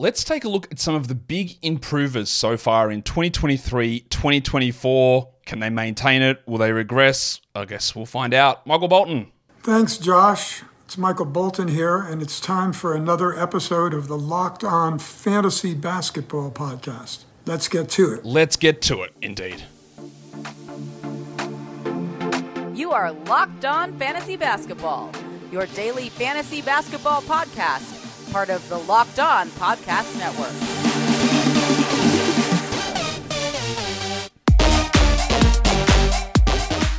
[0.00, 5.28] let's take a look at some of the big improvers so far in 2023, 2024.
[5.44, 6.42] Can they maintain it?
[6.46, 7.40] Will they regress?
[7.54, 8.66] I guess we'll find out.
[8.66, 9.30] Michael Bolton.
[9.62, 10.62] Thanks, Josh.
[10.86, 15.74] It's Michael Bolton here, and it's time for another episode of the Locked On Fantasy
[15.74, 17.24] Basketball Podcast.
[17.46, 18.24] Let's get to it.
[18.24, 19.62] Let's get to it, indeed.
[22.74, 25.12] You are Locked On Fantasy Basketball,
[25.52, 27.99] your daily fantasy basketball podcast,
[28.30, 30.52] part of the Locked On Podcast Network.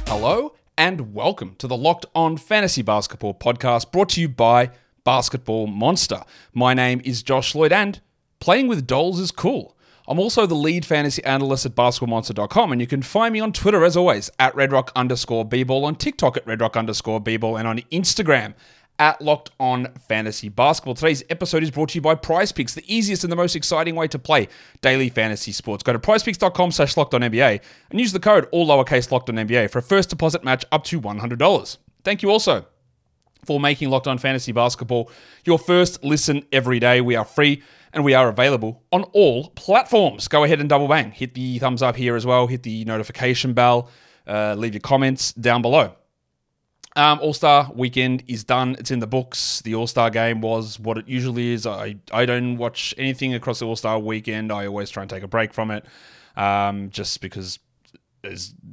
[0.08, 4.72] Hello, and welcome to the Locked On Fantasy Basketball Podcast brought to you by
[5.06, 6.24] Basketball Monster.
[6.54, 8.02] My name is Josh Lloyd, and
[8.42, 9.78] playing with dolls is cool.
[10.08, 13.86] I'm also the lead fantasy analyst at basketballmonster.com, and you can find me on Twitter
[13.86, 18.54] as always at redrock underscore bball, on TikTok at redrock underscore bball, and on Instagram
[19.02, 20.94] at Locked On Fantasy Basketball.
[20.94, 23.96] Today's episode is brought to you by Prize Picks, the easiest and the most exciting
[23.96, 24.48] way to play
[24.82, 25.82] daily fantasy sports.
[25.82, 29.38] Go to prizepicks.com slash locked on NBA and use the code all lowercase locked on
[29.38, 31.78] NBA for a first deposit match up to $100.
[32.04, 32.68] Thank you also
[33.44, 35.10] for making Locked On Fantasy Basketball
[35.46, 37.02] your first listen every day.
[37.02, 40.28] We are free and we are available on all platforms.
[40.28, 41.10] Go ahead and double bang.
[41.10, 42.46] Hit the thumbs up here as well.
[42.46, 43.90] Hit the notification bell.
[44.28, 45.96] Uh, leave your comments down below.
[46.96, 48.76] Um, All Star weekend is done.
[48.78, 49.62] It's in the books.
[49.62, 51.66] The All Star game was what it usually is.
[51.66, 54.52] I, I don't watch anything across the All Star weekend.
[54.52, 55.86] I always try and take a break from it
[56.36, 57.60] um, just because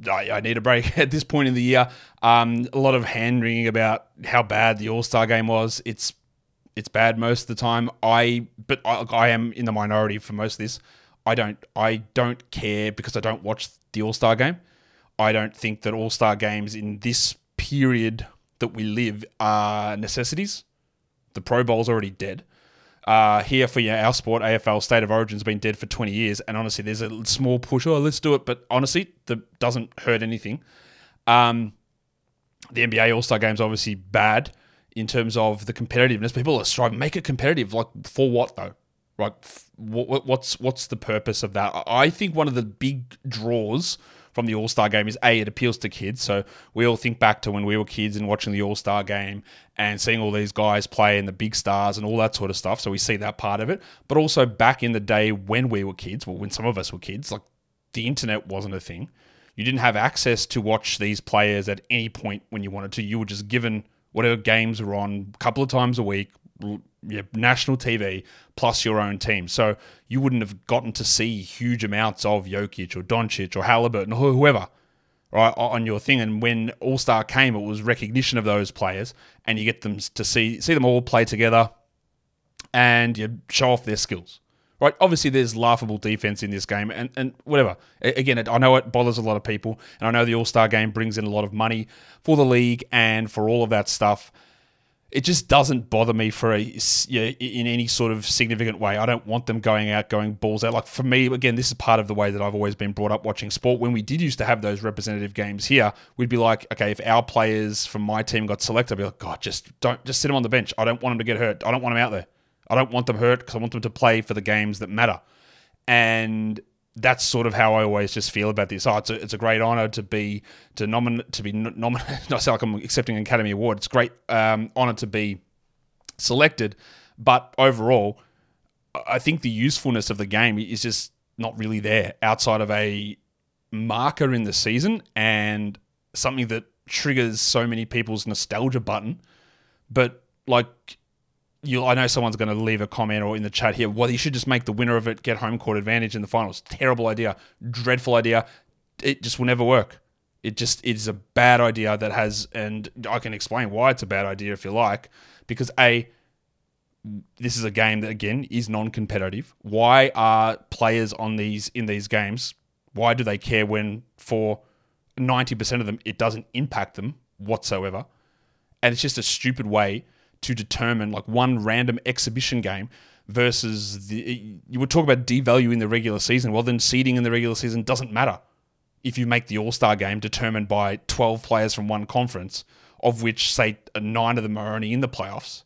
[0.09, 1.89] I, I, need a break at this point in the year.
[2.21, 5.81] Um, a lot of hand wringing about how bad the All Star game was.
[5.85, 6.13] It's
[6.75, 7.89] it's bad most of the time.
[8.03, 10.79] I but I, I am in the minority for most of this.
[11.25, 14.57] I don't I don't care because I don't watch the All Star game.
[15.17, 17.35] I don't think that All Star games in this
[17.69, 18.25] period
[18.59, 20.63] that we live are necessities.
[21.33, 22.43] The Pro Bowl's already dead.
[23.05, 26.57] Uh, here for our sport, AFL State of Origin's been dead for 20 years, and
[26.57, 27.87] honestly, there's a small push.
[27.87, 30.61] Oh, let's do it, but honestly, that doesn't hurt anything.
[31.25, 31.73] Um,
[32.71, 34.51] the NBA All Star Game's obviously bad
[34.95, 36.33] in terms of the competitiveness.
[36.33, 37.73] People are striving make it competitive.
[37.73, 38.73] Like for what though?
[39.17, 39.33] Like
[39.75, 41.71] what, what's what's the purpose of that?
[41.87, 43.97] I think one of the big draws
[44.39, 46.23] from the All Star game is a it appeals to kids.
[46.23, 49.03] So we all think back to when we were kids and watching the All Star
[49.03, 49.43] game
[49.75, 52.55] and seeing all these guys play and the big stars and all that sort of
[52.55, 52.79] stuff.
[52.79, 53.81] So we see that part of it.
[54.07, 56.93] But also back in the day when we were kids, well, when some of us
[56.93, 57.41] were kids, like
[57.91, 59.09] the internet wasn't a thing.
[59.57, 63.03] You didn't have access to watch these players at any point when you wanted to.
[63.03, 63.83] You were just given
[64.13, 66.31] whatever games were on a couple of times a week,
[67.07, 68.23] yeah, national TV
[68.55, 69.47] plus your own team.
[69.47, 69.75] So
[70.07, 74.33] you wouldn't have gotten to see huge amounts of Jokic or Doncic or Halliburton or
[74.33, 74.67] whoever
[75.31, 76.19] right on your thing.
[76.19, 79.13] And when All Star came, it was recognition of those players,
[79.45, 81.71] and you get them to see see them all play together,
[82.73, 84.41] and you show off their skills
[84.79, 84.95] right?
[84.99, 87.77] Obviously, there's laughable defense in this game, and, and whatever.
[88.01, 90.67] Again, I know it bothers a lot of people, and I know the All Star
[90.67, 91.87] game brings in a lot of money
[92.23, 94.31] for the league and for all of that stuff.
[95.11, 98.95] It just doesn't bother me for a you know, in any sort of significant way.
[98.95, 100.71] I don't want them going out, going balls out.
[100.71, 103.11] Like for me, again, this is part of the way that I've always been brought
[103.11, 103.79] up watching sport.
[103.79, 107.01] When we did used to have those representative games here, we'd be like, okay, if
[107.05, 110.27] our players from my team got selected, I'd be like, God, just don't, just sit
[110.27, 110.75] them on the bench.
[110.77, 111.63] I don't want them to get hurt.
[111.65, 112.27] I don't want them out there.
[112.69, 114.89] I don't want them hurt because I want them to play for the games that
[114.89, 115.19] matter.
[115.87, 116.59] And
[117.01, 118.85] that's sort of how I always just feel about this.
[118.85, 120.43] Oh, it's a, it's a great honor to be
[120.75, 122.19] to nominate to be nominated.
[122.29, 123.77] Not like I'm accepting an Academy Award.
[123.77, 125.39] It's a great um, honor to be
[126.17, 126.75] selected,
[127.17, 128.19] but overall,
[129.07, 133.17] I think the usefulness of the game is just not really there outside of a
[133.71, 135.77] marker in the season and
[136.13, 139.21] something that triggers so many people's nostalgia button.
[139.89, 140.97] But like
[141.63, 143.89] you I know someone's going to leave a comment or in the chat here.
[143.89, 146.27] Well, you should just make the winner of it get home court advantage in the
[146.27, 146.61] finals.
[146.61, 147.35] Terrible idea,
[147.69, 148.45] dreadful idea.
[149.01, 150.01] It just will never work.
[150.41, 154.03] It just it is a bad idea that has, and I can explain why it's
[154.03, 155.09] a bad idea if you like,
[155.47, 156.09] because a
[157.37, 159.53] this is a game that again is non-competitive.
[159.61, 162.53] Why are players on these in these games?
[162.93, 164.61] Why do they care when for
[165.17, 168.05] ninety percent of them it doesn't impact them whatsoever?
[168.81, 170.05] And it's just a stupid way
[170.41, 172.89] to determine like one random exhibition game
[173.27, 176.51] versus the you would talk about devaluing the regular season.
[176.51, 178.39] Well, then seeding in the regular season doesn't matter
[179.03, 182.65] if you make the All Star game determined by 12 players from one conference,
[183.01, 185.63] of which say nine of them are only in the playoffs.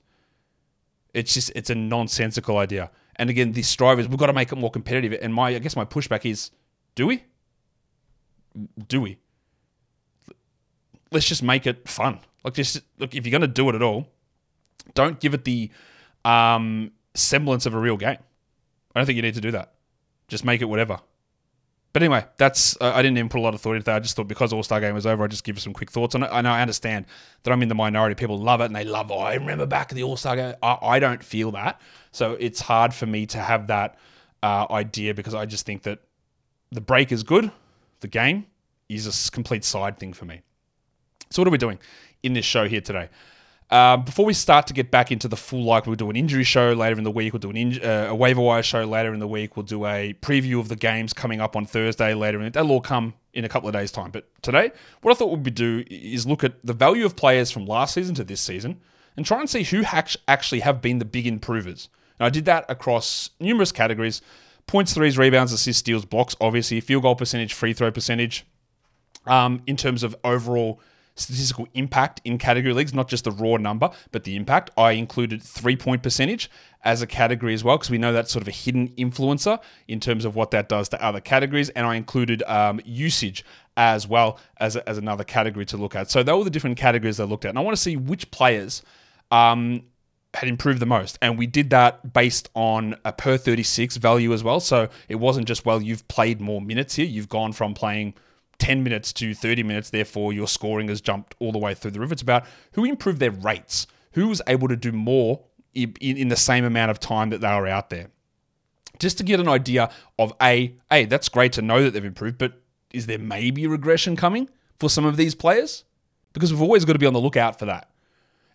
[1.13, 2.91] It's just it's a nonsensical idea.
[3.15, 5.17] And again, this strive is we've got to make it more competitive.
[5.21, 6.51] And my I guess my pushback is,
[6.95, 7.23] do we?
[8.87, 9.17] Do we?
[11.11, 12.19] Let's just make it fun.
[12.43, 14.07] Like just look, if you're gonna do it at all,
[14.93, 15.69] don't give it the
[16.25, 18.17] um, semblance of a real game.
[18.95, 19.73] I don't think you need to do that.
[20.27, 20.99] Just make it whatever.
[21.93, 23.95] But anyway, that's uh, I didn't even put a lot of thought into that.
[23.95, 26.15] I just thought because All Star Game was over, I just give some quick thoughts
[26.15, 26.29] on it.
[26.31, 27.05] I know I understand
[27.43, 28.15] that I'm in the minority.
[28.15, 29.11] People love it and they love.
[29.11, 30.55] Oh, I remember back in the All Star Game.
[30.63, 31.79] I, I, don't feel that,
[32.11, 33.99] so it's hard for me to have that
[34.41, 35.99] uh, idea because I just think that
[36.71, 37.51] the break is good.
[37.99, 38.47] The game
[38.89, 40.41] is a complete side thing for me.
[41.29, 41.77] So what are we doing
[42.23, 43.09] in this show here today?
[43.73, 46.43] Um, before we start to get back into the full, like we'll do an injury
[46.43, 49.11] show later in the week, we'll do an in, uh, a waiver wire show later
[49.15, 52.39] in the week, we'll do a preview of the games coming up on Thursday later,
[52.39, 54.11] and that'll all come in a couple of days' time.
[54.11, 54.71] But today,
[55.01, 58.13] what I thought we'd do is look at the value of players from last season
[58.13, 58.79] to this season
[59.17, 59.83] and try and see who
[60.27, 61.89] actually have been the big improvers.
[62.19, 64.21] And I did that across numerous categories
[64.67, 68.45] points, threes, rebounds, assists, steals, blocks, obviously, field goal percentage, free throw percentage.
[69.25, 70.79] Um, in terms of overall
[71.15, 74.71] statistical impact in category leagues, not just the raw number, but the impact.
[74.77, 76.49] I included three point percentage
[76.83, 79.99] as a category as well, because we know that's sort of a hidden influencer in
[79.99, 81.69] terms of what that does to other categories.
[81.69, 83.45] And I included um, usage
[83.77, 86.09] as well as, as another category to look at.
[86.11, 87.49] So those were the different categories I looked at.
[87.49, 88.83] And I want to see which players
[89.31, 89.83] um,
[90.33, 91.17] had improved the most.
[91.21, 94.59] And we did that based on a per 36 value as well.
[94.59, 97.05] So it wasn't just, well, you've played more minutes here.
[97.05, 98.15] You've gone from playing
[98.63, 101.99] 10 minutes to 30 minutes, therefore your scoring has jumped all the way through the
[101.99, 102.13] roof.
[102.13, 105.41] It's about who improved their rates, who was able to do more
[105.73, 108.07] in, in the same amount of time that they were out there.
[108.99, 112.37] Just to get an idea of A, A, that's great to know that they've improved,
[112.37, 112.61] but
[112.93, 114.49] is there maybe regression coming
[114.79, 115.83] for some of these players?
[116.31, 117.89] Because we've always got to be on the lookout for that.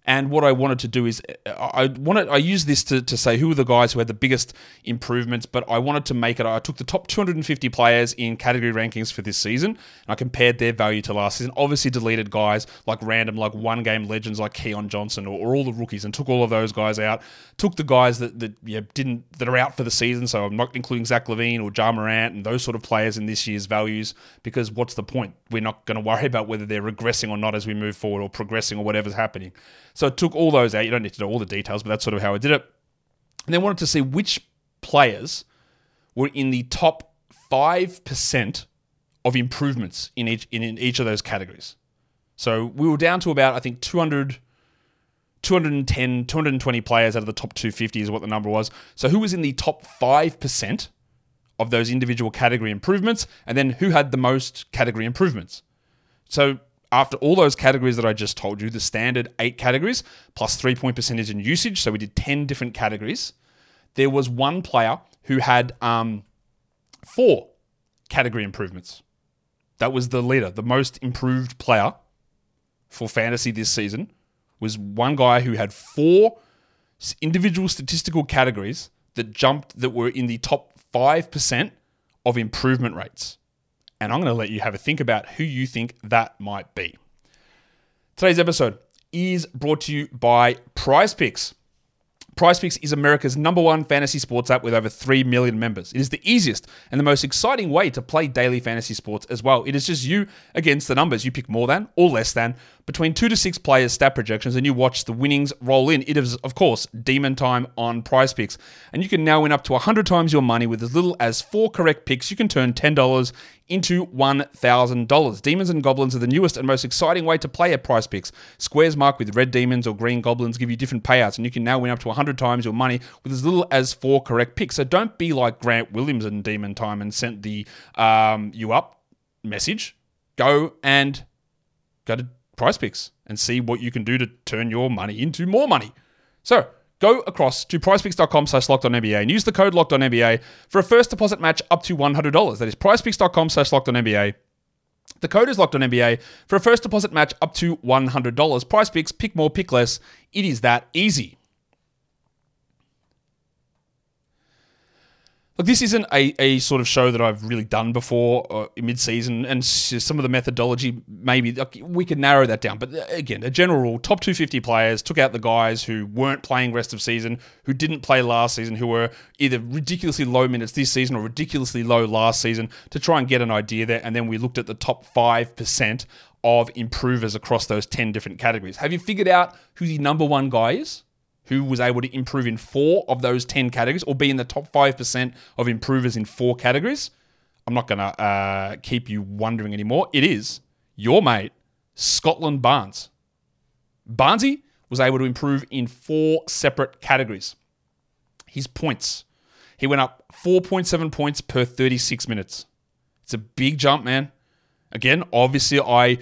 [0.08, 3.36] And what I wanted to do is I wanted I used this to, to say
[3.36, 6.46] who were the guys who had the biggest improvements, but I wanted to make it.
[6.46, 9.78] I took the top 250 players in category rankings for this season, and
[10.08, 11.52] I compared their value to last season.
[11.58, 15.62] Obviously, deleted guys like random, like one game legends like Keon Johnson or, or all
[15.62, 17.20] the rookies, and took all of those guys out.
[17.58, 20.56] Took the guys that that yeah, didn't that are out for the season, so I'm
[20.56, 23.66] not including Zach LaVine or Ja Morant and those sort of players in this year's
[23.66, 25.34] values because what's the point?
[25.50, 28.22] We're not going to worry about whether they're regressing or not as we move forward
[28.22, 29.52] or progressing or whatever's happening.
[29.98, 30.84] So I took all those out.
[30.84, 32.52] You don't need to know all the details, but that's sort of how I did
[32.52, 32.64] it.
[33.46, 34.46] And then wanted to see which
[34.80, 35.44] players
[36.14, 37.14] were in the top
[37.50, 38.66] 5%
[39.24, 41.74] of improvements in each, in, in each of those categories.
[42.36, 44.38] So we were down to about, I think, 200,
[45.42, 48.70] 210, 220 players out of the top 250 is what the number was.
[48.94, 50.88] So who was in the top 5%
[51.58, 53.26] of those individual category improvements?
[53.48, 55.64] And then who had the most category improvements?
[56.28, 56.60] So
[56.90, 60.02] after all those categories that I just told you, the standard eight categories
[60.34, 63.34] plus three point percentage and usage, so we did 10 different categories,
[63.94, 66.24] there was one player who had um,
[67.04, 67.48] four
[68.08, 69.02] category improvements.
[69.78, 71.94] That was the leader, the most improved player
[72.88, 74.10] for fantasy this season
[74.60, 76.38] was one guy who had four
[77.20, 81.70] individual statistical categories that jumped that were in the top 5%
[82.26, 83.37] of improvement rates
[84.00, 86.74] and I'm going to let you have a think about who you think that might
[86.74, 86.96] be.
[88.16, 88.78] Today's episode
[89.12, 91.54] is brought to you by Prize Picks.
[92.36, 95.92] Prize Picks is America's number one fantasy sports app with over 3 million members.
[95.92, 99.42] It is the easiest and the most exciting way to play daily fantasy sports as
[99.42, 99.64] well.
[99.64, 101.24] It is just you against the numbers.
[101.24, 102.54] You pick more than or less than
[102.88, 106.02] between two to six players' stat projections and you watch the winnings roll in.
[106.06, 108.56] It is, of course, demon time on prize picks.
[108.94, 111.42] And you can now win up to 100 times your money with as little as
[111.42, 112.30] four correct picks.
[112.30, 113.32] You can turn $10
[113.68, 115.42] into $1,000.
[115.42, 118.32] Demons and Goblins are the newest and most exciting way to play at prize picks.
[118.56, 121.64] Squares marked with red demons or green goblins give you different payouts, and you can
[121.64, 124.76] now win up to 100 times your money with as little as four correct picks.
[124.76, 127.66] So don't be like Grant Williams in Demon Time and sent the
[127.96, 129.02] um, you up
[129.44, 129.94] message.
[130.36, 131.22] Go and
[132.06, 135.46] go to prize picks and see what you can do to turn your money into
[135.46, 135.92] more money.
[136.42, 136.66] So
[136.98, 140.40] go across to prizepicks.com slash locked on NBA and use the code locked on NBA
[140.68, 142.58] for a first deposit match up to $100.
[142.58, 144.34] That is prizepicks.com slash locked on NBA.
[145.20, 148.68] The code is locked on NBA for a first deposit match up to $100.
[148.68, 150.00] Prize picks, pick more, pick less.
[150.32, 151.37] It is that easy.
[155.58, 159.00] Look, this isn't a, a sort of show that I've really done before uh, mid
[159.00, 162.78] season, and some of the methodology maybe like, we can narrow that down.
[162.78, 166.44] But uh, again, a general rule top 250 players took out the guys who weren't
[166.44, 169.10] playing rest of season, who didn't play last season, who were
[169.40, 173.42] either ridiculously low minutes this season or ridiculously low last season to try and get
[173.42, 174.00] an idea there.
[174.04, 176.06] And then we looked at the top 5%
[176.44, 178.76] of improvers across those 10 different categories.
[178.76, 181.02] Have you figured out who the number one guy is?
[181.48, 184.44] Who was able to improve in four of those 10 categories or be in the
[184.44, 187.10] top 5% of improvers in four categories,
[187.66, 190.08] I'm not going to uh, keep you wondering anymore.
[190.12, 190.60] It is
[190.96, 191.52] your mate,
[191.94, 193.10] Scottie Barnes.
[194.10, 197.56] Barnesy was able to improve in four separate categories
[198.48, 199.24] his points,
[199.76, 202.66] He went up 4.7 points per 36 minutes.
[203.22, 204.32] It's a big jump, man.
[204.90, 206.18] Again, obviously, I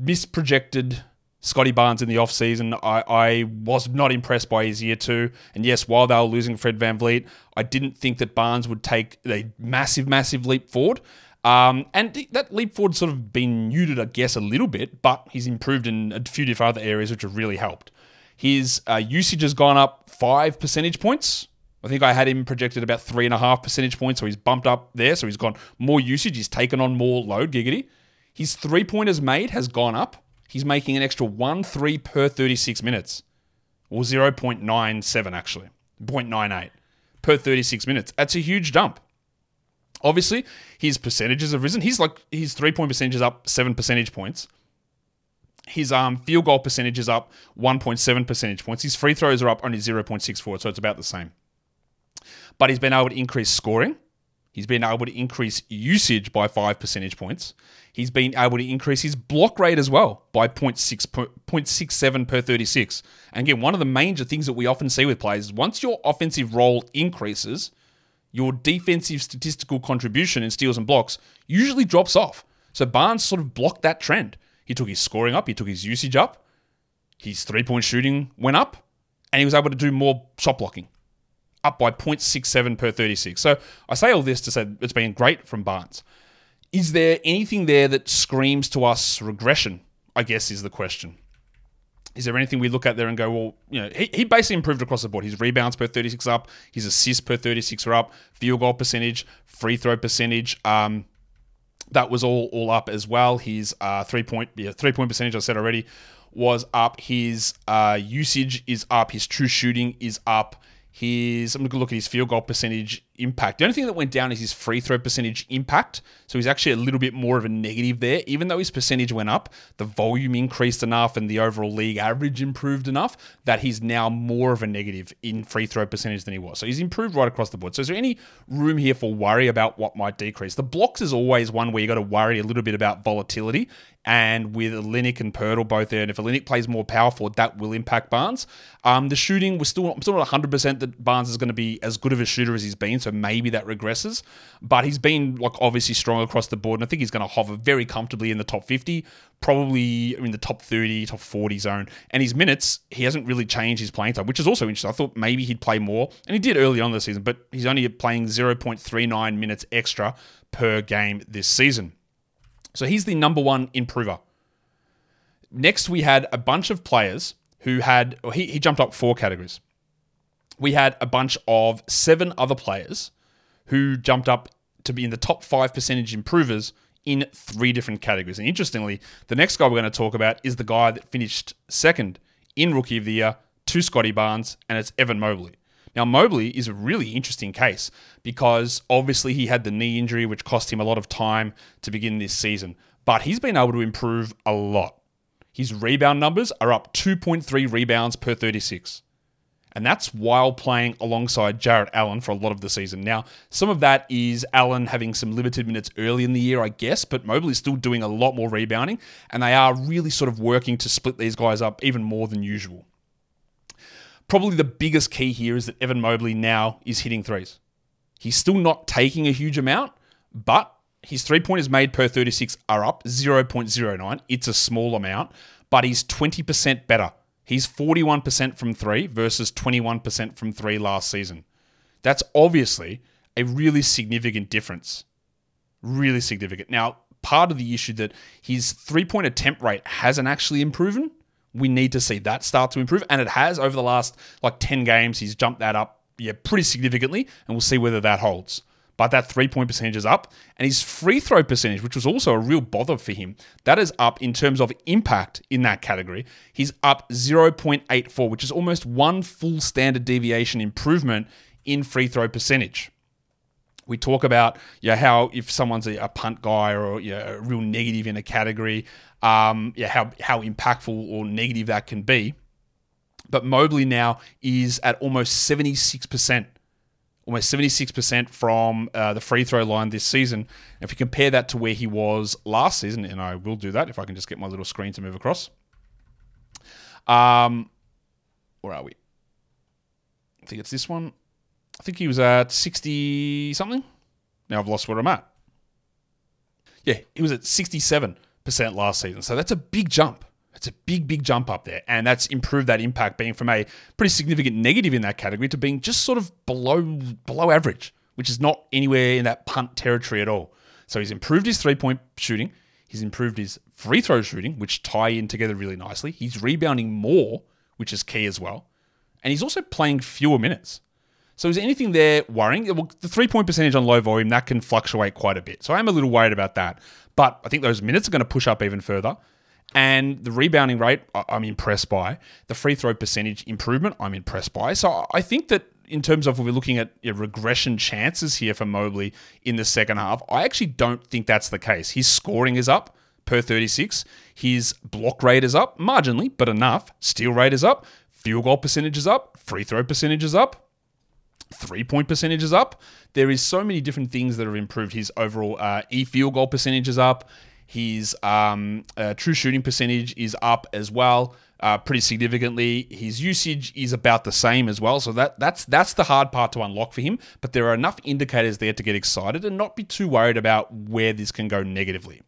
[0.00, 1.02] misprojected
[1.44, 2.78] Scottie Barnes in the offseason.
[2.82, 5.30] I, I was not impressed by his year two.
[5.54, 9.18] And yes, while they were losing Fred VanVleet, I didn't think that Barnes would take
[9.26, 11.02] a massive, massive leap forward.
[11.44, 15.02] Um, and th- that leap forward sort of been muted, I guess, a little bit,
[15.02, 17.90] but he's improved in a few different other areas, which have really helped.
[18.34, 21.48] His uh, usage has gone up five percentage points.
[21.84, 24.36] I think I had him projected about three and a half percentage points, so he's
[24.36, 25.14] bumped up there.
[25.14, 26.38] So he's gone more usage.
[26.38, 27.88] He's taken on more load, giggity.
[28.32, 30.23] His three pointers made has gone up.
[30.54, 33.24] He's making an extra one three per 36 minutes,
[33.90, 35.68] or 0.97 actually,
[36.04, 36.70] 0.98
[37.22, 38.12] per 36 minutes.
[38.16, 39.00] That's a huge jump.
[40.02, 40.44] Obviously,
[40.78, 41.80] his percentages have risen.
[41.80, 44.46] He's like his three point percentage is up seven percentage points.
[45.66, 48.84] His um, field goal percentage is up 1.7 percentage points.
[48.84, 51.32] His free throws are up only 0.64, so it's about the same.
[52.58, 53.96] But he's been able to increase scoring.
[54.54, 57.54] He's been able to increase usage by five percentage points.
[57.92, 63.02] He's been able to increase his block rate as well by 0.6, 0.67 per 36.
[63.32, 65.82] And again, one of the major things that we often see with players is once
[65.82, 67.72] your offensive role increases,
[68.30, 71.18] your defensive statistical contribution in steals and blocks
[71.48, 72.44] usually drops off.
[72.72, 74.36] So Barnes sort of blocked that trend.
[74.64, 76.44] He took his scoring up, he took his usage up,
[77.18, 78.76] his three point shooting went up,
[79.32, 80.86] and he was able to do more shot blocking,
[81.64, 83.40] up by 0.67 per 36.
[83.40, 86.04] So I say all this to say it's been great from Barnes.
[86.72, 89.80] Is there anything there that screams to us regression?
[90.16, 91.16] I guess is the question.
[92.14, 94.54] Is there anything we look at there and go, well, you know, he, he basically
[94.54, 95.24] improved across the board.
[95.24, 99.76] His rebounds per 36 up, his assists per 36 are up, field goal percentage, free
[99.76, 101.06] throw percentage, um,
[101.90, 103.38] that was all all up as well.
[103.38, 105.86] His uh, three point yeah, three point percentage I said already
[106.32, 107.00] was up.
[107.00, 109.10] His uh, usage is up.
[109.12, 110.56] His true shooting is up.
[110.96, 113.58] His I'm going to look at his field goal percentage impact.
[113.58, 116.02] The only thing that went down is his free throw percentage impact.
[116.26, 118.22] So he's actually a little bit more of a negative there.
[118.26, 122.42] Even though his percentage went up, the volume increased enough and the overall league average
[122.42, 126.38] improved enough that he's now more of a negative in free throw percentage than he
[126.38, 126.58] was.
[126.58, 127.74] So he's improved right across the board.
[127.74, 128.18] So is there any
[128.48, 130.54] room here for worry about what might decrease?
[130.54, 133.68] The blocks is always one where you got to worry a little bit about volatility
[134.04, 137.72] and with Olynyk and Poeltl both there, and if Olynyk plays more powerful, that will
[137.72, 138.46] impact Barnes.
[138.84, 141.54] Um, the shooting, we're still, I'm still not 100 percent that Barnes is going to
[141.54, 144.22] be as good of a shooter as he's been, so maybe that regresses.
[144.60, 147.32] But he's been like obviously strong across the board, and I think he's going to
[147.32, 149.04] hover very comfortably in the top 50,
[149.40, 151.88] probably in the top 30, top 40 zone.
[152.10, 154.88] And his minutes, he hasn't really changed his playing time, which is also interesting.
[154.88, 157.66] I thought maybe he'd play more, and he did early on the season, but he's
[157.66, 160.14] only playing 0.39 minutes extra
[160.50, 161.92] per game this season.
[162.74, 164.18] So he's the number one improver.
[165.50, 169.60] Next, we had a bunch of players who had, he, he jumped up four categories.
[170.58, 173.10] We had a bunch of seven other players
[173.66, 174.48] who jumped up
[174.84, 176.72] to be in the top five percentage improvers
[177.04, 178.38] in three different categories.
[178.38, 181.54] And interestingly, the next guy we're going to talk about is the guy that finished
[181.68, 182.18] second
[182.56, 185.54] in Rookie of the Year to Scottie Barnes, and it's Evan Mobley.
[185.96, 187.90] Now, Mobley is a really interesting case
[188.22, 191.90] because obviously he had the knee injury, which cost him a lot of time to
[191.90, 195.00] begin this season, but he's been able to improve a lot.
[195.52, 199.02] His rebound numbers are up 2.3 rebounds per 36.
[199.74, 203.00] And that's while playing alongside Jarrett Allen for a lot of the season.
[203.00, 206.68] Now, some of that is Allen having some limited minutes early in the year, I
[206.68, 209.00] guess, but Mobley's still doing a lot more rebounding,
[209.30, 212.42] and they are really sort of working to split these guys up even more than
[212.42, 212.86] usual.
[214.28, 217.58] Probably the biggest key here is that Evan Mobley now is hitting threes.
[218.20, 219.92] He's still not taking a huge amount,
[220.32, 224.20] but his three pointers made per 36 are up 0.09.
[224.28, 225.32] It's a small amount,
[225.68, 227.12] but he's 20% better.
[227.44, 231.44] He's 41% from three versus 21% from three last season.
[232.02, 233.02] That's obviously
[233.36, 235.04] a really significant difference.
[235.82, 236.70] Really significant.
[236.70, 241.10] Now, part of the issue that his three point attempt rate hasn't actually improved
[241.54, 243.04] we need to see that start to improve.
[243.08, 245.20] And it has over the last like 10 games.
[245.20, 247.28] He's jumped that up, yeah, pretty significantly.
[247.46, 248.62] And we'll see whether that holds.
[248.96, 250.32] But that three point percentage is up.
[250.56, 253.92] And his free throw percentage, which was also a real bother for him, that is
[253.98, 256.24] up in terms of impact in that category.
[256.52, 261.26] He's up 0.84, which is almost one full standard deviation improvement
[261.64, 262.92] in free throw percentage
[263.86, 267.60] we talk about yeah how if someone's a, a punt guy or yeah, a real
[267.60, 268.84] negative in a category,
[269.22, 272.34] um, yeah how how impactful or negative that can be.
[273.28, 276.46] But Mobley now is at almost seventy six percent,
[277.26, 280.46] almost seventy six percent from uh, the free throw line this season.
[280.80, 283.88] If you compare that to where he was last season, and I will do that
[283.88, 285.50] if I can just get my little screen to move across.
[287.06, 287.70] Um,
[288.60, 288.92] where are we?
[290.42, 291.12] I think it's this one.
[291.80, 293.82] I think he was at 60 something.
[294.48, 295.26] Now I've lost where I'm at.
[296.84, 298.16] Yeah, he was at 67%
[298.74, 299.22] last season.
[299.22, 300.24] So that's a big jump.
[300.54, 301.82] It's a big, big jump up there.
[301.88, 305.56] And that's improved that impact being from a pretty significant negative in that category to
[305.56, 306.82] being just sort of below
[307.26, 310.54] below average, which is not anywhere in that punt territory at all.
[310.86, 312.52] So he's improved his three point shooting.
[312.86, 316.12] He's improved his free throw shooting, which tie in together really nicely.
[316.12, 317.42] He's rebounding more,
[317.76, 318.68] which is key as well.
[319.22, 320.80] And he's also playing fewer minutes.
[321.36, 322.72] So is anything there worrying?
[322.74, 325.62] Well, the three point percentage on low volume, that can fluctuate quite a bit.
[325.62, 326.80] So I'm a little worried about that.
[327.16, 329.16] But I think those minutes are going to push up even further.
[329.74, 332.18] And the rebounding rate, I'm impressed by.
[332.46, 334.74] The free throw percentage improvement, I'm impressed by.
[334.74, 339.12] So I think that in terms of we're looking at regression chances here for Mobley
[339.42, 341.90] in the second half, I actually don't think that's the case.
[341.90, 344.04] His scoring is up per 36.
[344.34, 346.92] His block rate is up marginally, but enough.
[347.00, 347.84] Steal rate is up.
[348.10, 349.36] Field goal percentage is up.
[349.38, 350.68] Free throw percentage is up.
[351.52, 352.80] Three point percentage is up.
[353.12, 354.92] There is so many different things that have improved.
[354.92, 357.28] His overall uh, e field goal percentage is up.
[357.66, 362.86] His um, uh, true shooting percentage is up as well, uh, pretty significantly.
[362.90, 365.00] His usage is about the same as well.
[365.00, 367.18] So that that's that's the hard part to unlock for him.
[367.40, 370.72] But there are enough indicators there to get excited and not be too worried about
[370.72, 372.22] where this can go negatively.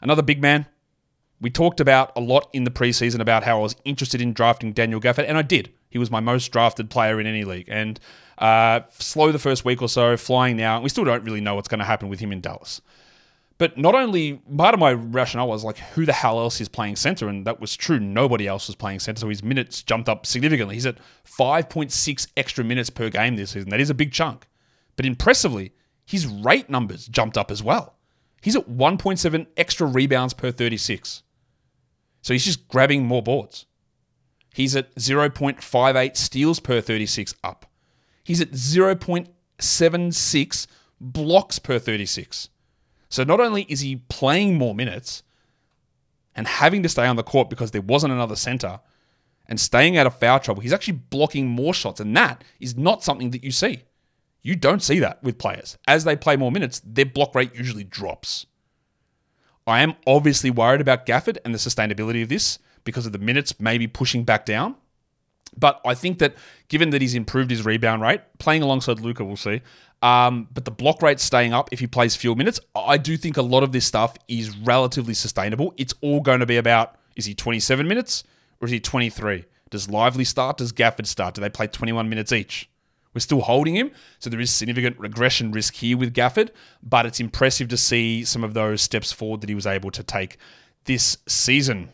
[0.00, 0.66] Another big man.
[1.40, 4.72] We talked about a lot in the preseason about how I was interested in drafting
[4.72, 5.70] Daniel Gafford, and I did.
[5.88, 7.68] He was my most drafted player in any league.
[7.68, 8.00] And
[8.38, 10.80] uh, slow the first week or so, flying now.
[10.80, 12.80] We still don't really know what's going to happen with him in Dallas.
[13.58, 16.94] But not only part of my rationale was like, who the hell else is playing
[16.94, 17.26] center?
[17.28, 17.98] And that was true.
[17.98, 19.18] Nobody else was playing center.
[19.20, 20.76] So his minutes jumped up significantly.
[20.76, 23.70] He's at 5.6 extra minutes per game this season.
[23.70, 24.46] That is a big chunk.
[24.94, 25.72] But impressively,
[26.06, 27.96] his rate numbers jumped up as well.
[28.40, 31.24] He's at 1.7 extra rebounds per 36.
[32.22, 33.66] So he's just grabbing more boards.
[34.54, 37.66] He's at 0.58 steals per 36 up.
[38.22, 40.66] He's at 0.76
[41.00, 42.50] blocks per 36.
[43.08, 45.22] So not only is he playing more minutes
[46.34, 48.80] and having to stay on the court because there wasn't another center
[49.46, 52.00] and staying out of foul trouble, he's actually blocking more shots.
[52.00, 53.84] And that is not something that you see.
[54.42, 55.78] You don't see that with players.
[55.86, 58.46] As they play more minutes, their block rate usually drops.
[59.66, 63.58] I am obviously worried about Gafford and the sustainability of this because of the minutes
[63.60, 64.76] maybe pushing back down.
[65.56, 66.34] But I think that
[66.68, 69.60] given that he's improved his rebound rate, playing alongside Luka, we'll see,
[70.02, 73.36] um, but the block rate staying up if he plays few minutes, I do think
[73.36, 75.74] a lot of this stuff is relatively sustainable.
[75.76, 78.22] It's all going to be about is he 27 minutes
[78.60, 79.44] or is he 23?
[79.70, 80.58] Does Lively start?
[80.58, 81.34] Does Gafford start?
[81.34, 82.70] Do they play 21 minutes each?
[83.12, 86.50] We're still holding him, so there is significant regression risk here with Gafford,
[86.82, 90.02] but it's impressive to see some of those steps forward that he was able to
[90.02, 90.36] take
[90.84, 91.88] this season.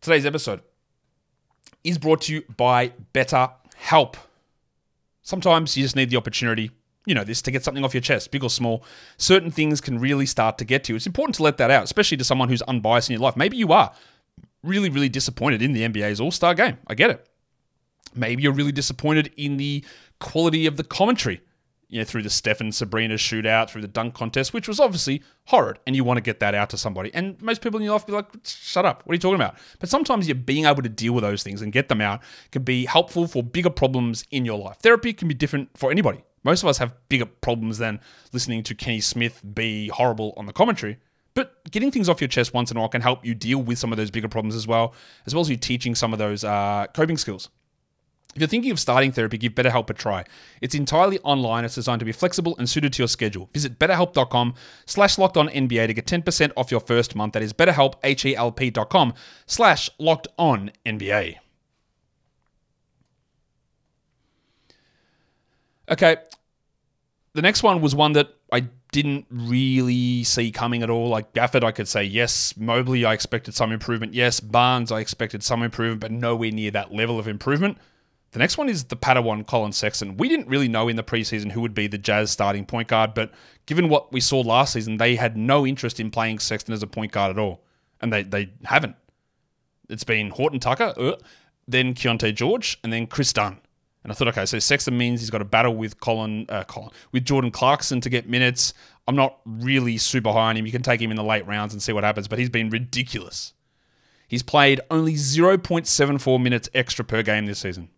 [0.00, 0.62] Today's episode
[1.84, 4.16] is brought to you by Better Help.
[5.24, 6.70] Sometimes you just need the opportunity,
[7.06, 8.84] you know, this to get something off your chest, big or small.
[9.16, 10.96] Certain things can really start to get to you.
[10.96, 13.36] It's important to let that out, especially to someone who's unbiased in your life.
[13.36, 13.92] Maybe you are
[14.62, 16.78] really, really disappointed in the NBA's All Star game.
[16.86, 17.26] I get it.
[18.14, 19.84] Maybe you're really disappointed in the
[20.20, 21.40] quality of the commentary
[21.88, 25.78] you know, through the Stephen Sabrina shootout, through the dunk contest, which was obviously horrid,
[25.86, 27.12] and you want to get that out to somebody.
[27.14, 29.56] And most people in your life be like, shut up, what are you talking about?
[29.78, 32.62] But sometimes you're being able to deal with those things and get them out can
[32.62, 34.78] be helpful for bigger problems in your life.
[34.78, 36.24] Therapy can be different for anybody.
[36.42, 38.00] Most of us have bigger problems than
[38.32, 40.98] listening to Kenny Smith be horrible on the commentary.
[41.34, 43.78] But getting things off your chest once in a while can help you deal with
[43.78, 44.94] some of those bigger problems as well,
[45.26, 47.48] as well as you teaching some of those uh, coping skills.
[48.34, 50.24] If you're thinking of starting therapy, give BetterHelp a try.
[50.60, 51.64] It's entirely online.
[51.64, 53.48] It's designed to be flexible and suited to your schedule.
[53.52, 54.54] Visit betterhelp.com
[54.86, 57.34] slash locked on NBA to get 10% off your first month.
[57.34, 59.14] That is betterhelp, H-E-L-P dot com
[59.46, 61.36] slash locked on NBA.
[65.90, 66.16] Okay.
[67.34, 71.08] The next one was one that I didn't really see coming at all.
[71.08, 72.56] Like Gafford, I could say yes.
[72.56, 74.14] Mobley, I expected some improvement.
[74.14, 74.40] Yes.
[74.40, 77.78] Barnes, I expected some improvement, but nowhere near that level of improvement.
[78.34, 80.16] The next one is the Padawan Collin Sexton.
[80.16, 83.14] We didn't really know in the preseason who would be the Jazz starting point guard,
[83.14, 83.30] but
[83.66, 86.88] given what we saw last season, they had no interest in playing Sexton as a
[86.88, 87.62] point guard at all.
[88.00, 88.96] And they, they haven't.
[89.88, 91.12] It's been Horton Tucker, uh,
[91.68, 93.60] then Keyonte George, and then Kris Dunn.
[94.02, 96.90] And I thought, okay, so Sexton means he's got to battle with Colin, uh, Colin,
[97.12, 98.74] with Jordan Clarkson to get minutes.
[99.06, 100.66] I'm not really super high on him.
[100.66, 102.68] You can take him in the late rounds and see what happens, but he's been
[102.68, 103.52] ridiculous.
[104.26, 107.90] He's played only 0.74 minutes extra per game this season.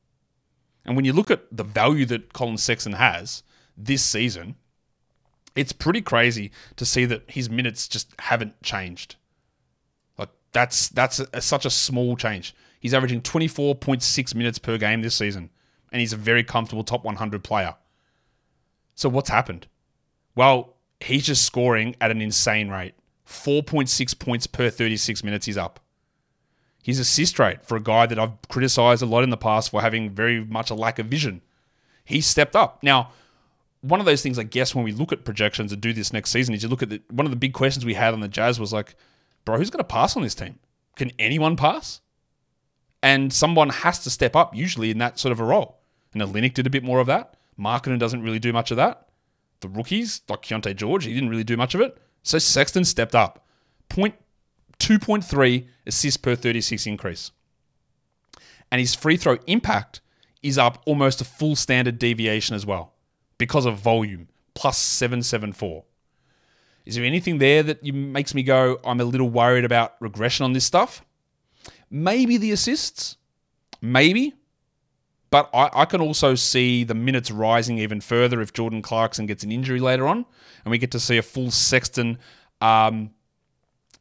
[0.87, 3.43] And when you look at the value that Collin Sexton has
[3.77, 4.55] this season,
[5.57, 9.17] it's pretty crazy to see that his minutes just haven't changed.
[10.17, 12.55] Like that's that's a, such a small change.
[12.79, 15.51] He's He's averaging 24.6 minutes per game this season,
[15.91, 17.75] and he's a very comfortable top 100 player.
[18.95, 19.67] So what's happened?
[20.37, 22.95] Well, he's just scoring at an insane rate.
[23.27, 25.81] 4.6 points per 36 minutes he's up.
[26.87, 29.83] His assist rate for a guy that I've criticized a lot in the past for
[29.83, 31.43] having very much a lack of vision.
[32.05, 32.81] He stepped up.
[32.81, 33.11] Now,
[33.81, 36.31] one of those things I guess when we look at projections and do this next
[36.31, 38.29] season is you look at the, one of the big questions we had on the
[38.29, 38.95] Jazz was like,
[39.45, 40.61] bro, who's going to pass on this team?
[40.95, 42.03] Can anyone pass?
[43.03, 45.81] And someone has to step up, usually in that sort of a role.
[46.13, 47.35] And Olynyk did a bit more of that.
[47.59, 49.09] Markkanen doesn't really do much of that.
[49.59, 51.99] The rookies, like Keyonte George, he didn't really do much of it.
[52.23, 53.45] So Sexton stepped up.
[53.89, 54.15] Point
[54.79, 57.31] 2.3 assists per 36 increase.
[58.71, 60.01] And his free throw impact
[60.43, 62.93] is up almost a full standard deviation as well
[63.39, 65.85] because of volume, plus 774.
[66.85, 70.53] Is there anything there that makes me go, I'm a little worried about regression on
[70.53, 71.05] this stuff?
[71.91, 73.17] Maybe the assists,
[73.81, 74.35] maybe.
[75.31, 79.43] But I, I, can also see the minutes rising even further if Jordan Clarkson gets
[79.43, 80.25] an injury later on,
[80.65, 82.19] and we get to see a full Sexton,
[82.61, 83.11] um,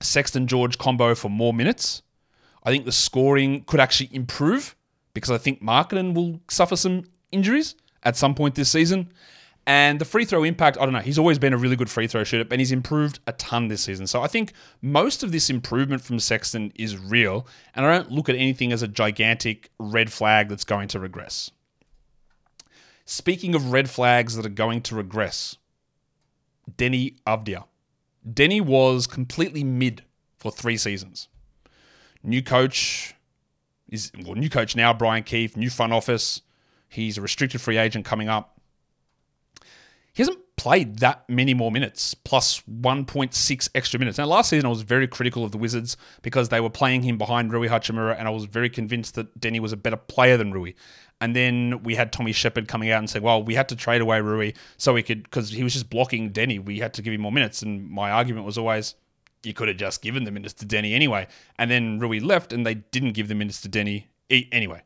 [0.02, 2.02] Sexton George combo for more minutes.
[2.64, 4.76] I think the scoring could actually improve
[5.14, 9.12] because I think Markkanen will suffer some injuries at some point this season.
[9.68, 11.00] And the free throw impact, I don't know.
[11.00, 13.82] He's always been a really good free throw shooter, and he's improved a ton this
[13.82, 14.06] season.
[14.06, 18.30] So I think most of this improvement from Sexton is real, and I don't look
[18.30, 21.50] at anything as a gigantic red flag that's going to regress.
[23.06, 25.58] Speaking of red flags that are going to regress,
[26.78, 27.66] Deni Avdija.
[28.28, 30.04] Deni was completely mid
[30.38, 31.28] for three seasons.
[32.24, 33.14] New coach
[33.90, 36.42] is well, new coach now, Brian Keefe, new front office.
[36.90, 38.55] He's a restricted free agent coming up
[40.16, 44.18] he hasn't played that many more minutes, plus 1.6 extra minutes.
[44.18, 47.18] Now, last season I was very critical of the Wizards because they were playing him
[47.18, 50.54] behind Rui Hachimura, and I was very convinced that Deni was a better player than
[50.54, 50.72] Rui.
[51.20, 54.00] And then we had Tommy Sheppard coming out and saying, well, we had to trade
[54.00, 56.64] away Rui so we could, because he was just blocking Deni.
[56.64, 57.62] we had to give him more minutes.
[57.62, 58.96] And my argument was always,
[59.44, 61.28] you could have just given the minutes to Deni anyway.
[61.60, 64.82] And then Rui left, and they didn't give the minutes to Deni anyway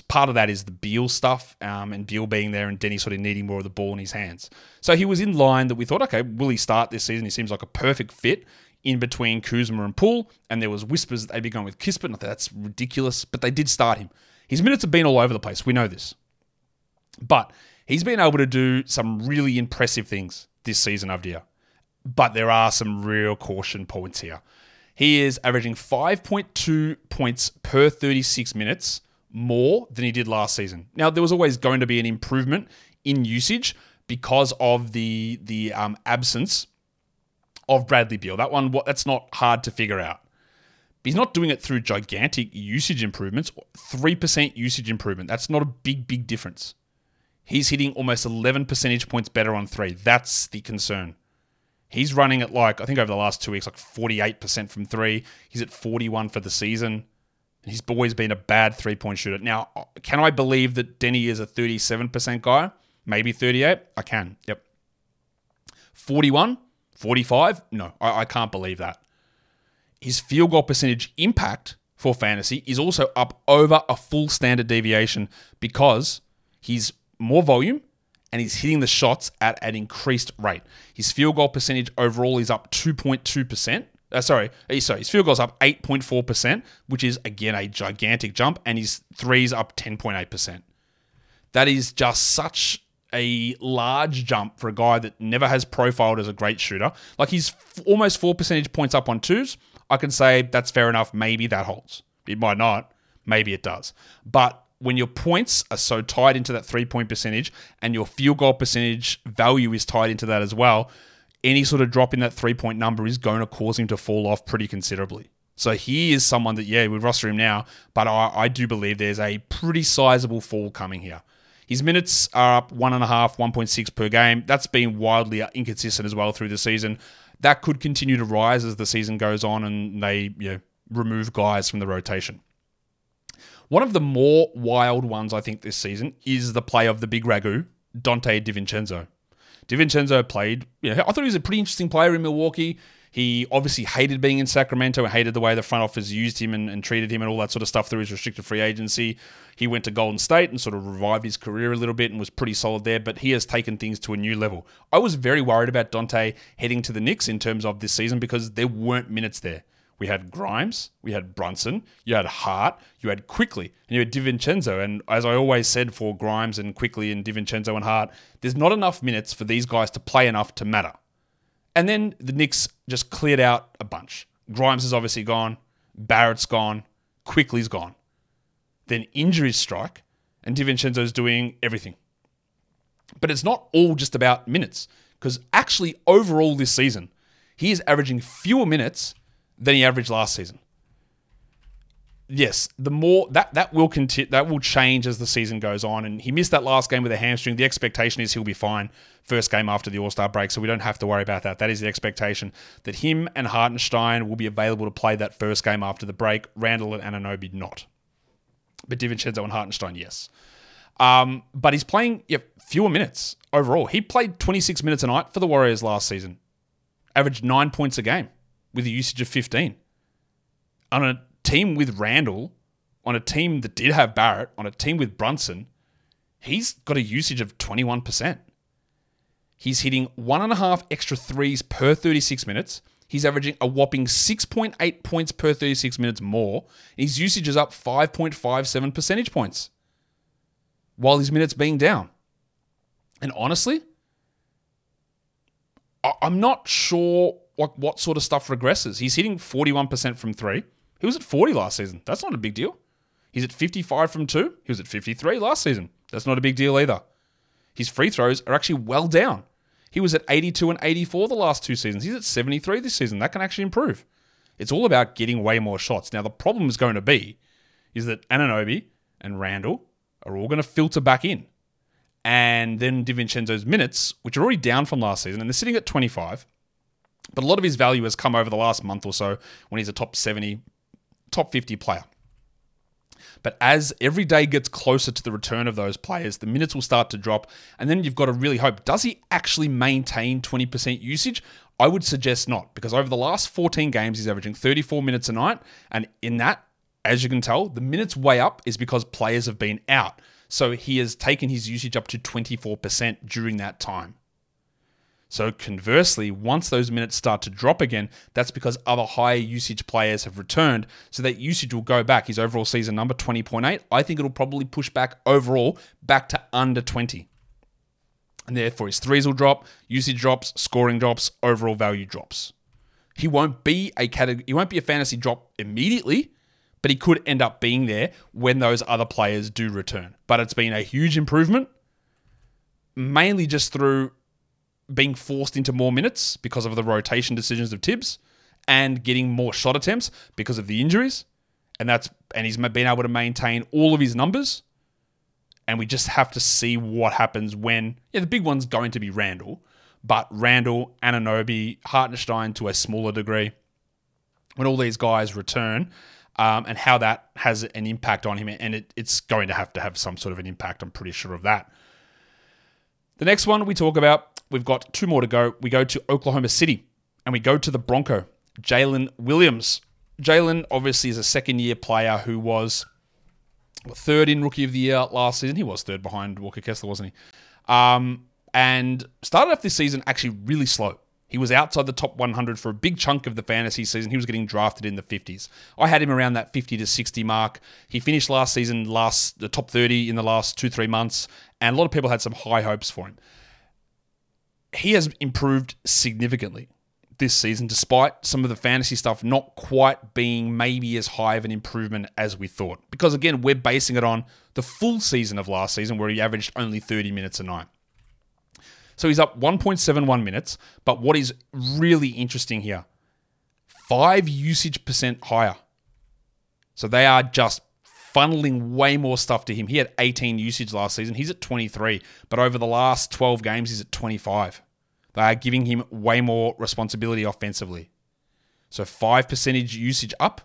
[0.00, 3.12] part of that is the Beal stuff um, and Beal being there and Deni sort
[3.12, 4.48] of needing more of the ball in his hands.
[4.80, 7.26] So he was in line that we thought, okay, will he start this season?
[7.26, 8.44] He seems like a perfect fit
[8.84, 10.30] in between Kuzma and Poole.
[10.48, 12.04] And there was whispers that they'd be going with Kispert.
[12.04, 14.08] And I thought that's ridiculous, but they did start him.
[14.48, 15.66] His minutes have been all over the place.
[15.66, 16.14] We know this.
[17.20, 17.52] But
[17.86, 21.42] he's been able to do some really impressive things this season year.
[22.04, 24.40] But there are some real caution points here.
[24.94, 29.00] He is averaging 5.2 points per 36 minutes
[29.32, 30.88] more than he did last season.
[30.94, 32.68] Now, there was always going to be an improvement
[33.04, 33.74] in usage
[34.06, 36.66] because of the the um, absence
[37.68, 38.36] of Bradley Beal.
[38.36, 40.20] That one, that's not hard to figure out.
[41.02, 43.50] But he's not doing it through gigantic usage improvements.
[43.76, 45.28] Three percent usage improvement.
[45.28, 46.74] That's not a big, big difference.
[47.44, 49.92] He's hitting almost 11 percentage points better on three.
[49.92, 51.16] That's the concern.
[51.88, 55.24] He's running at like, I think over the last two weeks, like 48% from three.
[55.48, 57.04] He's at 41 for the season.
[57.64, 59.38] He's always been a bad three point shooter.
[59.38, 59.68] Now,
[60.02, 62.70] can I believe that Deni is a 37% guy?
[63.06, 63.78] Maybe 38?
[63.96, 64.36] I can.
[64.48, 64.62] Yep.
[65.92, 66.58] 41?
[66.96, 67.62] 45?
[67.70, 69.00] No, I, I can't believe that.
[70.00, 75.28] His field goal percentage impact for fantasy is also up over a full standard deviation
[75.60, 76.20] because
[76.60, 77.80] he's more volume
[78.32, 80.62] and he's hitting the shots at an increased rate.
[80.92, 83.84] His field goal percentage overall is up 2.2%.
[84.12, 88.78] Uh, sorry, sorry, his field goal's up 8.4%, which is again a gigantic jump, and
[88.78, 90.62] his threes up 10.8%.
[91.52, 96.28] That is just such a large jump for a guy that never has profiled as
[96.28, 96.92] a great shooter.
[97.18, 99.58] Like he's f- almost four percentage points up on twos.
[99.90, 101.12] I can say that's fair enough.
[101.12, 102.02] Maybe that holds.
[102.26, 102.92] It might not.
[103.26, 103.92] Maybe it does.
[104.24, 108.38] But when your points are so tied into that three point percentage and your field
[108.38, 110.90] goal percentage value is tied into that as well,
[111.44, 113.96] any sort of drop in that three point number is going to cause him to
[113.96, 115.30] fall off pretty considerably.
[115.56, 118.98] So he is someone that, yeah, we roster him now, but I, I do believe
[118.98, 121.22] there's a pretty sizable fall coming here.
[121.66, 124.44] His minutes are up one and a half, 1.6 per game.
[124.46, 126.98] That's been wildly inconsistent as well through the season.
[127.40, 131.32] That could continue to rise as the season goes on and they you know, remove
[131.32, 132.40] guys from the rotation.
[133.68, 137.06] One of the more wild ones, I think, this season is the play of the
[137.06, 139.06] big ragu, Donte DiVincenzo.
[139.72, 142.78] DiVincenzo played, you know, I thought he was a pretty interesting player in Milwaukee.
[143.10, 146.52] He obviously hated being in Sacramento and hated the way the front office used him
[146.52, 149.16] and, and, treated him and all that sort of stuff through his restricted free agency.
[149.56, 152.20] He went to Golden State and sort of revived his career a little bit and
[152.20, 154.66] was pretty solid there, but he has taken things to a new level.
[154.92, 158.18] I was very worried about Donte heading to the Knicks in terms of this season
[158.18, 159.64] because there weren't minutes there.
[159.98, 164.12] We had Grimes, we had Brunson, you had Hart, you had Quickley, and you had
[164.12, 164.82] DiVincenzo.
[164.82, 168.72] And as I always said for Grimes and Quickley and DiVincenzo and Hart, there's not
[168.72, 170.92] enough minutes for these guys to play enough to matter.
[171.76, 174.26] And then the Knicks just cleared out a bunch.
[174.50, 175.56] Grimes is obviously gone,
[175.94, 176.82] Barrett's gone,
[177.24, 177.94] Quickley's gone.
[178.88, 180.02] Then injuries strike,
[180.42, 181.94] and DiVincenzo's doing everything.
[183.20, 187.10] But it's not all just about minutes, because actually, overall this season,
[187.56, 189.14] he is averaging fewer minutes
[189.58, 190.58] than he averaged last season.
[192.34, 196.06] Yes, the more that that will continue, that will change as the season goes on.
[196.06, 197.56] And he missed that last game with a hamstring.
[197.56, 198.90] The expectation is he'll be fine
[199.22, 201.58] first game after the All Star break, so we don't have to worry about that.
[201.58, 202.52] That is the expectation
[202.84, 206.46] that him and Hartenstein will be available to play that first game after the break.
[206.56, 207.84] Randle and Anunoby not,
[208.88, 210.30] but DiVincenzo and Hartenstein yes.
[210.98, 213.86] Um, but he's playing yeah, fewer minutes overall.
[213.86, 216.38] He played 26 minutes a night for the Warriors last season,
[217.14, 218.30] averaged nine points a game
[218.74, 219.74] with a usage of 15.
[220.90, 222.52] On a team with Randle,
[223.04, 225.66] on a team that did have Barrett, on a team with Brunson,
[226.38, 228.38] he's got a usage of 21%.
[229.56, 232.82] He's hitting one and a half extra threes per 36 minutes.
[233.06, 236.64] He's averaging a whopping 6.8 points per 36 minutes more.
[236.96, 239.70] His usage is up 5.57 percentage points
[240.96, 242.10] while his minutes being down.
[243.20, 243.82] And honestly,
[246.20, 248.98] I'm not sure like what sort of stuff regresses.
[248.98, 250.64] He's hitting 41% from three.
[251.00, 252.02] He was at 40 last season.
[252.04, 252.78] That's not a big deal.
[253.32, 254.54] He's at 55 from two.
[254.64, 255.90] He was at 53 last season.
[256.10, 257.02] That's not a big deal either.
[257.74, 259.44] His free throws are actually well down.
[259.90, 262.04] He was at 82 and 84 the last two seasons.
[262.04, 263.18] He's at 73 this season.
[263.18, 264.04] That can actually improve.
[264.58, 266.12] It's all about getting way more shots.
[266.12, 267.38] Now, the problem is going to be
[267.94, 268.84] is that Anunoby
[269.20, 269.84] and Randle
[270.24, 271.46] are all going to filter back in.
[272.24, 275.86] And then DiVincenzo's minutes, which are already down from last season, and they're sitting at
[275.86, 276.46] 25,
[277.34, 279.78] but a lot of his value has come over the last month or so when
[279.78, 280.60] he's a top 70,
[281.30, 282.04] top 50 player.
[283.42, 286.82] But as every day gets closer to the return of those players, the minutes will
[286.82, 287.50] start to drop.
[287.78, 291.42] And then you've got to really hope does he actually maintain 20% usage?
[291.80, 295.32] I would suggest not, because over the last 14 games, he's averaging 34 minutes a
[295.32, 295.60] night.
[295.90, 296.64] And in that,
[297.04, 300.20] as you can tell, the minutes way up is because players have been out.
[300.48, 304.14] So he has taken his usage up to 24% during that time.
[305.32, 310.24] So conversely, once those minutes start to drop again, that's because other higher usage players
[310.24, 310.86] have returned.
[311.10, 312.26] So that usage will go back.
[312.26, 316.82] His overall season number, 20.8, I think it'll probably push back overall back to under
[316.82, 317.30] 20.
[318.46, 322.52] And therefore his threes will drop, usage drops, scoring drops, overall value drops.
[323.16, 326.34] He won't be a category, he won't be a fantasy drop immediately,
[326.82, 330.14] but he could end up being there when those other players do return.
[330.26, 331.70] But it's been a huge improvement,
[332.94, 334.12] mainly just through
[334.92, 338.18] being forced into more minutes because of the rotation decisions of Thibs
[338.68, 341.24] and getting more shot attempts because of the injuries.
[341.80, 344.62] And that's and he's been able to maintain all of his numbers.
[345.66, 349.00] And we just have to see what happens when yeah, the big one's going to
[349.00, 349.62] be Randle,
[350.04, 353.52] but Randle, Anunoby, Hartenstein to a smaller degree,
[354.56, 355.90] when all these guys return,
[356.36, 358.48] um, and how that has an impact on him.
[358.48, 360.82] And it, it's going to have to have some sort of an impact.
[360.82, 361.70] I'm pretty sure of that.
[363.18, 365.54] The next one we talk about, we've got two more to go.
[365.60, 366.86] We go to Oklahoma City
[367.26, 368.26] and we go to the Bronco,
[368.60, 369.80] Jalen Williams.
[370.20, 372.86] Jalen obviously is a second year player who was
[373.88, 375.56] third in Rookie of the Year last season.
[375.56, 377.72] He was third behind Walker Kessler, wasn't he?
[377.72, 381.00] Um, and started off this season actually really slow.
[381.32, 384.10] He was outside the top 100 for a big chunk of the fantasy season.
[384.10, 385.48] He was getting drafted in the 50s.
[385.78, 387.58] I had him around that 50 to 60 mark.
[387.88, 391.74] He finished last season last the top 30 in the last two three months, and
[391.74, 393.16] a lot of people had some high hopes for him.
[394.74, 396.68] He has improved significantly
[397.18, 401.44] this season, despite some of the fantasy stuff not quite being maybe as high of
[401.44, 402.80] an improvement as we thought.
[402.90, 406.52] Because again, we're basing it on the full season of last season, where he averaged
[406.56, 407.66] only 30 minutes a night.
[408.96, 410.58] So he's up 1.71 minutes.
[410.84, 412.84] But what is really interesting here,
[413.66, 415.56] five usage percent higher.
[416.74, 417.60] So they are just
[418.14, 419.66] funneling way more stuff to him.
[419.66, 421.14] He had 18 usage last season.
[421.14, 422.00] He's at 23.
[422.28, 424.62] But over the last 12 games, he's at 25.
[425.14, 427.90] They are giving him way more responsibility offensively.
[428.70, 430.40] So 5 percentage usage up.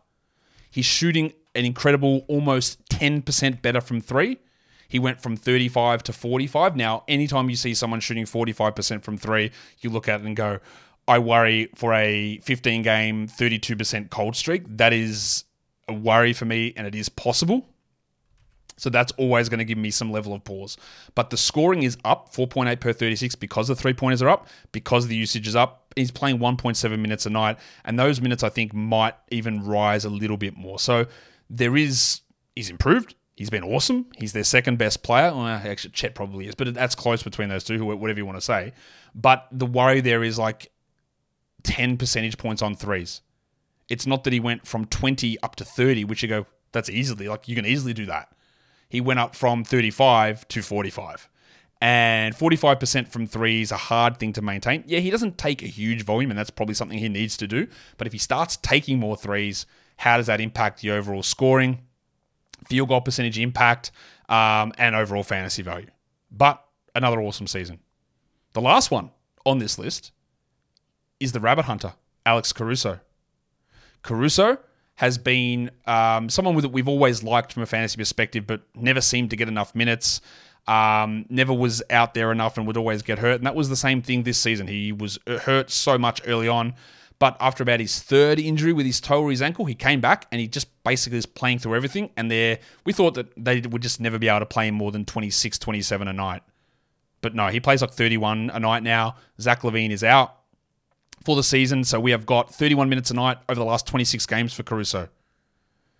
[0.69, 4.37] He's shooting an incredible almost 10% better from three.
[4.89, 6.75] He went from 35 to 45.
[6.75, 10.59] Now, anytime you see someone shooting 45% from three, you look at it and go,
[11.07, 14.63] I worry for a 15 game, 32% cold streak.
[14.77, 15.45] That is
[15.87, 17.67] a worry for me, and it is possible.
[18.77, 20.77] So that's always going to give me some level of pause.
[21.15, 25.07] But the scoring is up 4.8 per 36 because the three pointers are up, because
[25.07, 28.73] the usage is up, he's playing 1.7 minutes a night, and those minutes I think
[28.73, 30.77] might even rise a little bit more.
[30.77, 31.07] So
[31.49, 32.21] there is
[32.55, 33.15] he's improved.
[33.35, 34.07] He's been awesome.
[34.17, 35.31] He's their second best player.
[35.31, 37.83] Well, actually, Chet probably is, but that's close between those two.
[37.85, 38.73] Whatever you want to say.
[39.13, 40.71] But the worry there is like
[41.63, 43.21] 10 percentage points on threes.
[43.89, 47.27] It's not that he went from 20 up to 30, which you go, that's easily,
[47.27, 48.31] like you can easily do that.
[48.89, 51.29] He went up from 35 to 45.
[51.79, 54.83] And 45% from three is a hard thing to maintain.
[54.87, 57.67] Yeah, he doesn't take a huge volume, and that's probably something he needs to do.
[57.97, 61.83] But if he starts taking more threes, how does that impact the overall scoring,
[62.67, 63.91] field goal percentage impact,
[64.27, 65.87] um, and overall fantasy value?
[66.31, 66.63] But
[66.95, 67.79] another awesome season.
[68.53, 69.11] The last one
[69.45, 70.11] on this list
[71.19, 71.93] is the rabbit hunter,
[72.25, 72.99] Alex Caruso.
[74.07, 74.57] Caruso
[74.95, 79.29] has been um, someone that we've always liked from a fantasy perspective, but never seemed
[79.29, 80.21] to get enough minutes.
[80.65, 83.35] Um, never was out there enough and would always get hurt.
[83.35, 84.67] And that was the same thing this season.
[84.67, 86.73] He was hurt so much early on.
[87.19, 90.25] But after about his third injury with his toe or his ankle, he came back
[90.31, 92.09] and he just basically is playing through everything.
[92.15, 94.91] And there, we thought that they would just never be able to play him more
[94.91, 96.43] than 26, 27 a night.
[97.21, 99.15] But no, he plays like 31 a night now.
[99.39, 100.37] Zach LaVine is out
[101.27, 101.83] for the season.
[101.83, 105.09] So we have got 31 minutes a night over the last 26 games for Caruso.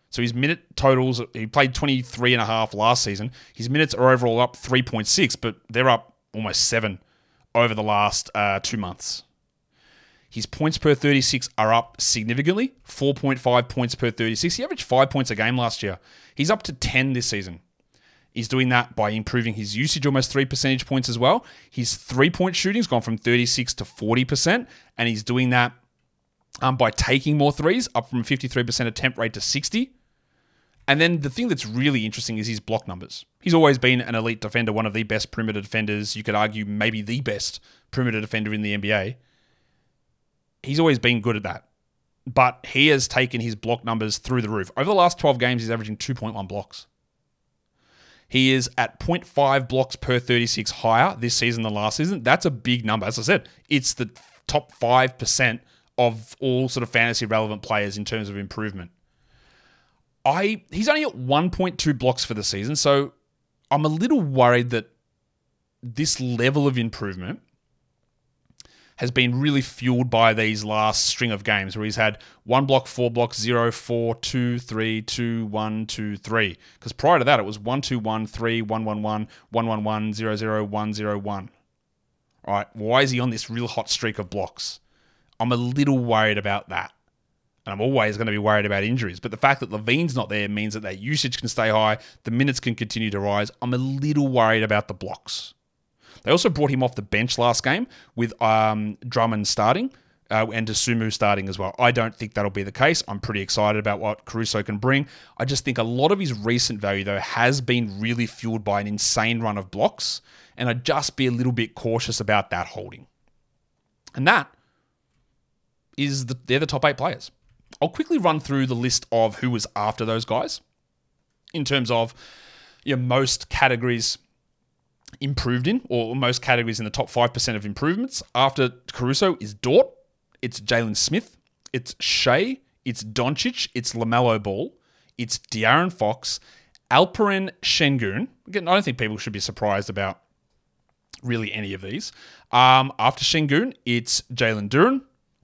[0.09, 3.33] So his minute totals, he played 23 and a half last season.
[3.53, 6.99] His minutes are overall up 3.6, but they're up almost seven
[7.53, 9.23] over the last uh, two months.
[10.29, 14.55] His points per 36 are up significantly, 4.5 points per 36.
[14.55, 15.99] He averaged five points a game last year.
[16.35, 17.59] He's up to 10 this season.
[18.37, 21.43] He's doing that by improving his usage almost three percentage points as well.
[21.71, 25.73] His three point shooting's gone from 36 to 40%, and he's doing that
[26.61, 29.91] um, by taking more threes, up from 53% attempt rate to 60.
[30.87, 33.25] And then the thing that's really interesting is his block numbers.
[33.41, 36.15] He's always been an elite defender, one of the best perimeter defenders.
[36.15, 39.15] You could argue maybe the best perimeter defender in the NBA.
[40.61, 41.69] He's always been good at that.
[42.27, 44.69] But he has taken his block numbers through the roof.
[44.77, 46.85] Over the last 12 games, he's averaging 2.1 blocks.
[48.27, 52.23] He is at 0.5 blocks per 36 higher this season than last season.
[52.23, 53.05] That's a big number.
[53.05, 54.09] As I said, it's the
[54.47, 55.59] top 5%
[55.97, 58.91] of all sort of fantasy relevant players in terms of improvement.
[60.25, 63.13] I he's only at 1.2 blocks for the season, so
[63.71, 64.89] I'm a little worried that
[65.81, 67.41] this level of improvement
[68.97, 72.87] has been really fueled by these last string of games where he's had one block,
[72.87, 76.57] four blocks, zero, four, two, three, two, one, two, three.
[76.73, 79.83] Because prior to that, it was one, two, one, three, one, one, one, one, one,
[79.83, 81.49] one, zero, zero, one, zero, one.
[82.45, 84.79] All right, why is he on this real hot streak of blocks?
[85.39, 86.91] I'm a little worried about that.
[87.65, 89.19] And I'm always going to be worried about injuries.
[89.19, 92.31] But the fact that LaVine's not there means that their usage can stay high, the
[92.31, 93.51] minutes can continue to rise.
[93.61, 95.53] I'm a little worried about the blocks.
[96.27, 97.87] They also brought him off the bench last game
[98.17, 99.93] with um, Drummond starting.
[100.29, 101.73] Uh, and Dosunmu starting as well.
[101.79, 103.01] I don't think that'll be the case.
[103.07, 105.07] I'm pretty excited about what Caruso can bring.
[105.37, 108.81] I just think a lot of his recent value, though, has been really fueled by
[108.81, 110.19] an insane run of blocks,
[110.57, 113.07] and I'd just be a little bit cautious about that holding.
[114.15, 114.53] And that
[115.95, 117.31] is the, they're the top eight players.
[117.81, 120.59] I'll quickly run through the list of who was after those guys
[121.53, 122.13] in terms of
[122.83, 124.17] your most categories
[125.21, 128.21] improved in, or most categories in the top 5% of improvements.
[128.35, 129.89] After Caruso is Dort,
[130.41, 131.37] it's Jalen Smith,
[131.73, 134.73] it's Shai, it's Doncic, it's LaMelo Ball,
[135.17, 136.39] it's De'Aaron Fox,
[136.91, 138.27] Alperen Sengun.
[138.47, 140.21] Again, I don't think people should be surprised about
[141.23, 142.11] really any of these.
[142.51, 145.01] Um, after Sengun, it's Jalen Duren,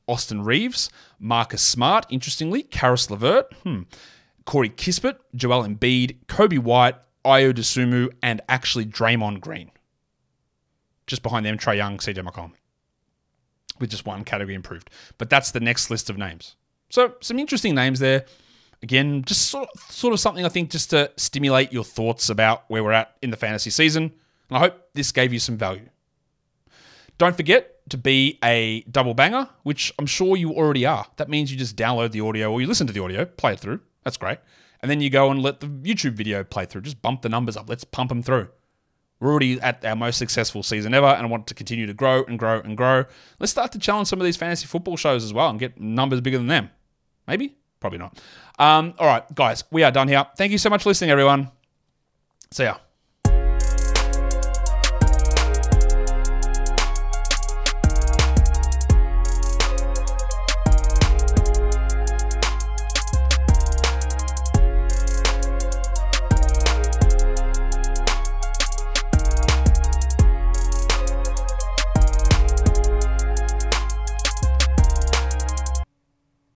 [0.07, 3.81] Austin Reaves, Marcus Smart, interestingly, Caris LeVert, hmm,
[4.45, 9.71] Corey Kispert, Joel Embiid, Coby White, Ayo Dosunmu, and actually Draymond Green.
[11.07, 12.53] Just behind them, Trae Young, CJ McCollum.
[13.79, 14.89] With just one category improved.
[15.17, 16.55] But that's the next list of names.
[16.89, 18.25] So some interesting names there.
[18.81, 22.65] Again, just sort of, sort of something I think just to stimulate your thoughts about
[22.67, 24.11] where we're at in the fantasy season.
[24.49, 25.89] And I hope this gave you some value.
[27.17, 31.05] Don't forget to be a double banger, which I'm sure you already are.
[31.15, 33.59] That means you just download the audio or you listen to the audio, play it
[33.59, 33.79] through.
[34.03, 34.39] That's great
[34.83, 36.81] and then you go and let the YouTube video play through.
[36.81, 37.69] Just bump the numbers up.
[37.69, 38.49] Let's pump them through.
[39.21, 42.25] We're already at our most successful season ever, and I want to continue to grow
[42.25, 43.05] and grow and grow.
[43.39, 46.19] Let's start to challenge some of these fantasy football shows as well and get numbers
[46.19, 46.69] bigger than them.
[47.29, 47.55] Maybe?
[47.79, 48.19] Probably not.
[48.59, 50.25] Um, all right, guys, we are done here.
[50.35, 51.49] Thank you so much for listening, everyone.
[52.51, 52.75] See ya.